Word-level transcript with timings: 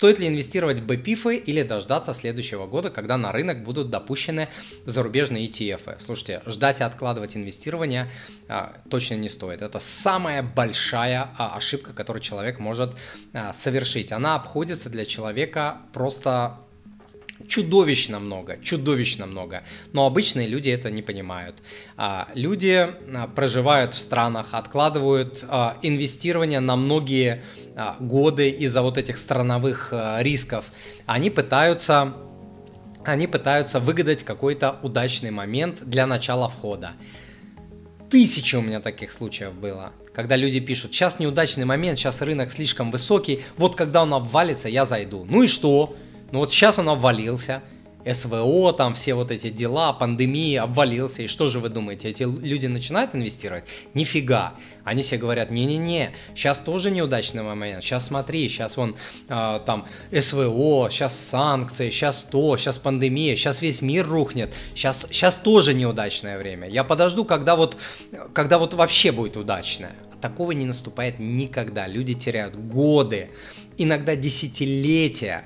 стоит 0.00 0.18
ли 0.18 0.28
инвестировать 0.28 0.80
в 0.80 0.86
БПИФы 0.86 1.36
или 1.36 1.62
дождаться 1.62 2.14
следующего 2.14 2.66
года, 2.66 2.88
когда 2.88 3.18
на 3.18 3.32
рынок 3.32 3.62
будут 3.62 3.90
допущены 3.90 4.48
зарубежные 4.86 5.46
ETF? 5.46 6.00
Слушайте, 6.00 6.40
ждать 6.46 6.80
и 6.80 6.84
откладывать 6.84 7.36
инвестирование 7.36 8.10
а, 8.48 8.80
точно 8.88 9.16
не 9.16 9.28
стоит. 9.28 9.60
Это 9.60 9.78
самая 9.78 10.42
большая 10.42 11.28
а, 11.36 11.54
ошибка, 11.54 11.92
которую 11.92 12.22
человек 12.22 12.58
может 12.58 12.94
а, 13.34 13.52
совершить. 13.52 14.10
Она 14.10 14.36
обходится 14.36 14.88
для 14.88 15.04
человека 15.04 15.82
просто 15.92 16.56
чудовищно 17.46 18.18
много, 18.18 18.58
чудовищно 18.62 19.26
много. 19.26 19.64
Но 19.92 20.06
обычные 20.06 20.46
люди 20.46 20.70
это 20.70 20.90
не 20.90 21.02
понимают. 21.02 21.62
А, 21.96 22.28
люди 22.34 22.88
а, 23.14 23.28
проживают 23.28 23.94
в 23.94 23.98
странах, 23.98 24.48
откладывают 24.52 25.44
а, 25.48 25.78
инвестирование 25.82 26.60
на 26.60 26.76
многие 26.76 27.42
годы 27.98 28.50
из-за 28.50 28.82
вот 28.82 28.98
этих 28.98 29.16
страновых 29.16 29.94
рисков. 30.18 30.66
Они 31.06 31.30
пытаются 31.30 32.14
они 33.04 33.26
пытаются 33.26 33.80
выгадать 33.80 34.22
какой-то 34.24 34.78
удачный 34.82 35.30
момент 35.30 35.78
для 35.82 36.06
начала 36.06 36.50
входа. 36.50 36.92
Тысячи 38.10 38.56
у 38.56 38.60
меня 38.60 38.80
таких 38.80 39.12
случаев 39.12 39.54
было, 39.54 39.92
когда 40.12 40.36
люди 40.36 40.60
пишут, 40.60 40.92
сейчас 40.92 41.18
неудачный 41.18 41.64
момент, 41.64 41.98
сейчас 41.98 42.20
рынок 42.20 42.52
слишком 42.52 42.90
высокий, 42.90 43.44
вот 43.56 43.76
когда 43.76 44.02
он 44.02 44.12
обвалится, 44.12 44.68
я 44.68 44.84
зайду. 44.84 45.24
Ну 45.28 45.44
и 45.44 45.46
что? 45.46 45.96
Но 46.32 46.38
вот 46.40 46.50
сейчас 46.50 46.78
он 46.78 46.88
обвалился, 46.88 47.62
СВО, 48.10 48.72
там 48.72 48.94
все 48.94 49.14
вот 49.14 49.30
эти 49.30 49.50
дела, 49.50 49.92
пандемии, 49.92 50.56
обвалился. 50.56 51.22
И 51.22 51.26
что 51.26 51.48
же 51.48 51.60
вы 51.60 51.68
думаете, 51.68 52.08
эти 52.08 52.22
люди 52.22 52.66
начинают 52.66 53.14
инвестировать? 53.14 53.64
Нифига. 53.94 54.54
Они 54.84 55.02
себе 55.02 55.18
говорят, 55.18 55.50
не-не-не, 55.50 56.12
сейчас 56.34 56.58
тоже 56.58 56.90
неудачный 56.90 57.42
момент, 57.42 57.84
сейчас 57.84 58.06
смотри, 58.06 58.48
сейчас 58.48 58.76
вон 58.76 58.96
э, 59.28 59.60
там 59.66 59.86
СВО, 60.10 60.88
сейчас 60.90 61.18
санкции, 61.18 61.90
сейчас 61.90 62.22
то, 62.22 62.56
сейчас 62.56 62.78
пандемия, 62.78 63.36
сейчас 63.36 63.60
весь 63.60 63.82
мир 63.82 64.08
рухнет, 64.08 64.54
сейчас, 64.74 65.06
сейчас 65.10 65.34
тоже 65.34 65.74
неудачное 65.74 66.38
время. 66.38 66.68
Я 66.68 66.84
подожду, 66.84 67.24
когда 67.24 67.56
вот, 67.56 67.76
когда 68.32 68.58
вот 68.58 68.74
вообще 68.74 69.12
будет 69.12 69.36
удачное. 69.36 69.92
Такого 70.20 70.52
не 70.52 70.66
наступает 70.66 71.18
никогда. 71.18 71.86
Люди 71.86 72.14
теряют 72.14 72.54
годы, 72.54 73.30
иногда 73.78 74.16
десятилетия 74.16 75.44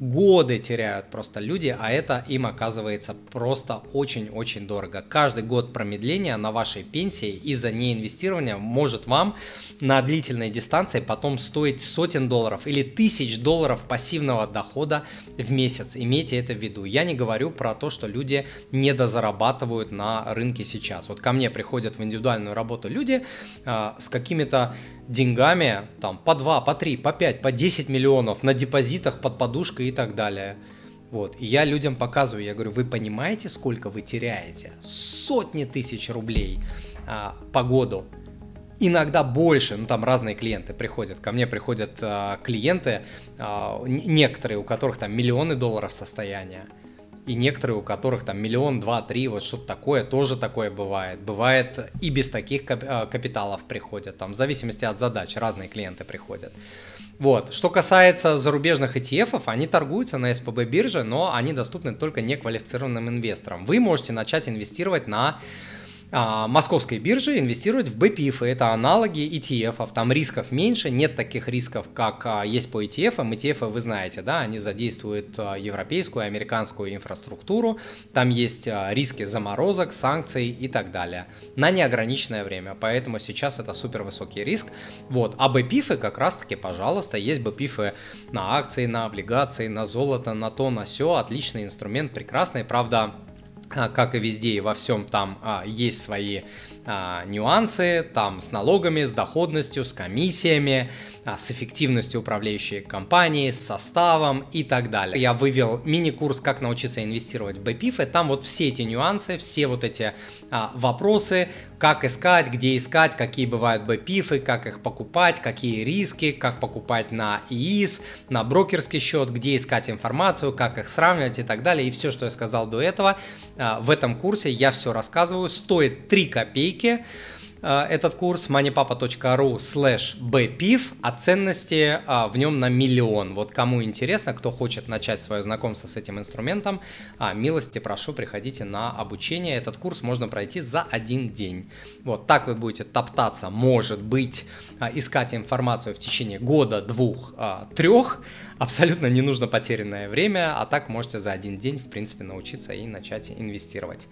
годы 0.00 0.58
теряют 0.58 1.10
просто 1.10 1.40
люди, 1.40 1.76
а 1.78 1.90
это 1.90 2.24
им 2.26 2.46
оказывается 2.46 3.14
просто 3.30 3.82
очень-очень 3.92 4.66
дорого. 4.66 5.04
Каждый 5.06 5.44
год 5.44 5.74
промедления 5.74 6.36
на 6.38 6.50
вашей 6.50 6.82
пенсии 6.82 7.30
из-за 7.30 7.70
неинвестирования 7.70 8.56
может 8.56 9.06
вам 9.06 9.36
на 9.80 10.00
длительной 10.00 10.48
дистанции 10.48 11.00
потом 11.00 11.38
стоить 11.38 11.82
сотен 11.82 12.30
долларов 12.30 12.66
или 12.66 12.82
тысяч 12.82 13.38
долларов 13.38 13.82
пассивного 13.86 14.46
дохода 14.46 15.04
в 15.36 15.52
месяц. 15.52 15.92
Имейте 15.94 16.38
это 16.38 16.54
в 16.54 16.58
виду. 16.58 16.84
Я 16.84 17.04
не 17.04 17.14
говорю 17.14 17.50
про 17.50 17.74
то, 17.74 17.90
что 17.90 18.06
люди 18.06 18.46
недозарабатывают 18.72 19.92
на 19.92 20.32
рынке 20.32 20.64
сейчас. 20.64 21.10
Вот 21.10 21.20
ко 21.20 21.32
мне 21.32 21.50
приходят 21.50 21.98
в 21.98 22.02
индивидуальную 22.02 22.54
работу 22.54 22.88
люди 22.88 23.26
э, 23.66 23.92
с 23.98 24.08
какими-то 24.08 24.74
деньгами, 25.10 25.88
там, 26.00 26.18
по 26.18 26.34
2, 26.34 26.60
по 26.60 26.74
3, 26.74 26.96
по 26.96 27.12
5, 27.12 27.42
по 27.42 27.50
10 27.50 27.88
миллионов 27.88 28.42
на 28.44 28.54
депозитах 28.54 29.20
под 29.20 29.38
подушкой 29.38 29.88
и 29.88 29.92
так 29.92 30.14
далее. 30.14 30.56
Вот. 31.10 31.36
И 31.40 31.46
я 31.46 31.64
людям 31.64 31.96
показываю, 31.96 32.44
я 32.44 32.54
говорю, 32.54 32.70
вы 32.70 32.84
понимаете, 32.84 33.48
сколько 33.48 33.90
вы 33.90 34.02
теряете? 34.02 34.72
Сотни 34.82 35.64
тысяч 35.64 36.08
рублей 36.10 36.60
а, 37.08 37.36
по 37.52 37.64
году. 37.64 38.04
Иногда 38.78 39.24
больше, 39.24 39.76
ну 39.76 39.86
там 39.86 40.04
разные 40.04 40.36
клиенты 40.36 40.72
приходят. 40.72 41.18
Ко 41.18 41.32
мне 41.32 41.48
приходят 41.48 41.98
а, 42.00 42.38
клиенты, 42.44 43.02
а, 43.36 43.82
некоторые, 43.84 44.58
у 44.58 44.62
которых 44.62 44.98
там 44.98 45.12
миллионы 45.12 45.56
долларов 45.56 45.90
состояния 45.92 46.66
и 47.30 47.34
некоторые, 47.34 47.76
у 47.76 47.82
которых 47.82 48.24
там 48.24 48.38
миллион, 48.42 48.80
два, 48.80 49.02
три, 49.02 49.28
вот 49.28 49.44
что-то 49.44 49.64
такое, 49.64 50.02
тоже 50.02 50.36
такое 50.36 50.68
бывает. 50.68 51.20
Бывает 51.20 51.92
и 52.00 52.10
без 52.10 52.28
таких 52.28 52.68
э, 52.68 53.06
капиталов 53.06 53.60
приходят, 53.68 54.18
там 54.18 54.32
в 54.32 54.34
зависимости 54.34 54.84
от 54.84 54.98
задач 54.98 55.36
разные 55.36 55.68
клиенты 55.68 56.02
приходят. 56.02 56.52
Вот. 57.20 57.54
Что 57.54 57.70
касается 57.70 58.36
зарубежных 58.36 58.96
ETF, 58.96 59.42
они 59.46 59.68
торгуются 59.68 60.18
на 60.18 60.34
СПБ 60.34 60.64
бирже, 60.64 61.04
но 61.04 61.32
они 61.32 61.52
доступны 61.52 61.94
только 61.94 62.20
неквалифицированным 62.20 63.08
инвесторам. 63.08 63.64
Вы 63.64 63.78
можете 63.78 64.12
начать 64.12 64.48
инвестировать 64.48 65.06
на 65.06 65.38
а, 66.12 66.48
московской 66.48 66.98
биржи 66.98 67.38
инвестируют 67.38 67.88
в 67.88 67.96
BPIF, 67.96 68.44
это 68.44 68.70
аналоги 68.70 69.20
ETF, 69.20 69.92
там 69.94 70.10
рисков 70.10 70.50
меньше, 70.50 70.90
нет 70.90 71.14
таких 71.14 71.48
рисков, 71.48 71.86
как 71.94 72.26
а, 72.26 72.42
есть 72.44 72.70
по 72.72 72.82
ETF, 72.82 73.18
ETF 73.18 73.68
вы 73.68 73.80
знаете, 73.80 74.20
да, 74.20 74.40
они 74.40 74.58
задействуют 74.58 75.38
а, 75.38 75.54
европейскую, 75.54 76.24
американскую 76.26 76.92
инфраструктуру, 76.92 77.78
там 78.12 78.30
есть 78.30 78.66
риски 78.66 79.24
заморозок, 79.24 79.92
санкций 79.92 80.48
и 80.48 80.66
так 80.66 80.90
далее, 80.90 81.26
на 81.54 81.70
неограниченное 81.70 82.42
время, 82.42 82.76
поэтому 82.78 83.20
сейчас 83.20 83.60
это 83.60 83.72
супер 83.72 84.02
высокий 84.02 84.42
риск, 84.42 84.66
вот, 85.10 85.36
а 85.38 85.48
BPIF 85.48 85.96
как 85.96 86.18
раз 86.18 86.36
таки, 86.36 86.56
пожалуйста, 86.56 87.18
есть 87.18 87.40
BPIF 87.40 87.94
на 88.32 88.56
акции, 88.58 88.86
на 88.86 89.04
облигации, 89.04 89.68
на 89.68 89.86
золото, 89.86 90.34
на 90.34 90.50
то, 90.50 90.70
на 90.70 90.84
все, 90.84 91.14
отличный 91.14 91.64
инструмент, 91.64 92.12
прекрасный, 92.12 92.64
правда, 92.64 92.98
а, 93.04 93.29
как 93.70 94.14
и 94.14 94.18
везде 94.18 94.50
и 94.50 94.60
во 94.60 94.74
всем 94.74 95.04
там 95.04 95.38
а, 95.42 95.62
есть 95.64 96.02
свои 96.02 96.42
а, 96.86 97.24
нюансы, 97.26 98.04
там 98.14 98.40
с 98.40 98.50
налогами, 98.50 99.04
с 99.04 99.12
доходностью, 99.12 99.84
с 99.84 99.92
комиссиями, 99.92 100.90
а, 101.24 101.38
с 101.38 101.50
эффективностью 101.50 102.20
управляющей 102.20 102.80
компании, 102.80 103.50
с 103.50 103.60
составом 103.60 104.46
и 104.52 104.64
так 104.64 104.90
далее. 104.90 105.20
Я 105.20 105.34
вывел 105.34 105.80
мини-курс 105.84 106.40
«Как 106.40 106.60
научиться 106.60 107.04
инвестировать 107.04 107.58
в 107.58 107.62
BPIF», 107.62 108.02
и 108.02 108.06
там 108.06 108.28
вот 108.28 108.44
все 108.44 108.68
эти 108.68 108.82
нюансы, 108.82 109.36
все 109.36 109.66
вот 109.66 109.84
эти 109.84 110.14
а, 110.50 110.72
вопросы, 110.74 111.48
как 111.78 112.04
искать, 112.04 112.48
где 112.48 112.76
искать, 112.76 113.16
какие 113.16 113.46
бывают 113.46 113.84
BPIF, 113.84 114.40
как 114.40 114.66
их 114.66 114.82
покупать, 114.82 115.40
какие 115.40 115.84
риски, 115.84 116.32
как 116.32 116.58
покупать 116.58 117.12
на 117.12 117.42
ИИС, 117.50 118.00
на 118.30 118.42
брокерский 118.42 118.98
счет, 118.98 119.30
где 119.30 119.56
искать 119.56 119.90
информацию, 119.90 120.52
как 120.52 120.78
их 120.78 120.88
сравнивать 120.88 121.38
и 121.38 121.42
так 121.42 121.62
далее. 121.62 121.86
И 121.86 121.90
все, 121.90 122.10
что 122.10 122.24
я 122.24 122.30
сказал 122.30 122.66
до 122.66 122.80
этого, 122.80 123.18
а, 123.56 123.59
в 123.80 123.90
этом 123.90 124.14
курсе 124.14 124.50
я 124.50 124.70
все 124.70 124.92
рассказываю, 124.92 125.48
стоит 125.48 126.08
3 126.08 126.26
копейки. 126.26 127.04
Э, 127.62 127.82
этот 127.82 128.14
курс 128.14 128.48
moneypapa.ru 128.48 129.56
slash 129.56 130.18
bpif, 130.20 130.94
а 131.02 131.12
ценности 131.12 132.00
а, 132.06 132.28
в 132.28 132.36
нем 132.36 132.58
на 132.58 132.68
миллион. 132.68 133.34
Вот 133.34 133.52
кому 133.52 133.82
интересно, 133.82 134.32
кто 134.32 134.50
хочет 134.50 134.88
начать 134.88 135.22
свое 135.22 135.42
знакомство 135.42 135.86
с 135.86 135.96
этим 135.96 136.18
инструментом, 136.18 136.80
а, 137.18 137.34
милости 137.34 137.78
прошу, 137.78 138.12
приходите 138.12 138.64
на 138.64 138.90
обучение. 138.90 139.56
Этот 139.56 139.76
курс 139.76 140.02
можно 140.02 140.28
пройти 140.28 140.60
за 140.60 140.82
один 140.82 141.30
день. 141.30 141.70
Вот 142.04 142.26
так 142.26 142.46
вы 142.46 142.54
будете 142.54 142.84
топтаться, 142.84 143.50
может 143.50 144.02
быть, 144.02 144.46
а, 144.78 144.90
искать 144.92 145.34
информацию 145.34 145.94
в 145.94 145.98
течение 145.98 146.38
года, 146.38 146.80
двух, 146.80 147.34
трех. 147.76 148.22
Абсолютно 148.58 149.06
не 149.06 149.22
нужно 149.22 149.46
потерянное 149.46 150.08
время, 150.08 150.60
а 150.60 150.66
так 150.66 150.88
можете 150.88 151.18
за 151.18 151.32
один 151.32 151.58
день, 151.58 151.78
в 151.78 151.90
принципе, 151.90 152.24
научиться 152.24 152.72
и 152.72 152.86
начать 152.86 153.30
инвестировать. 153.30 154.06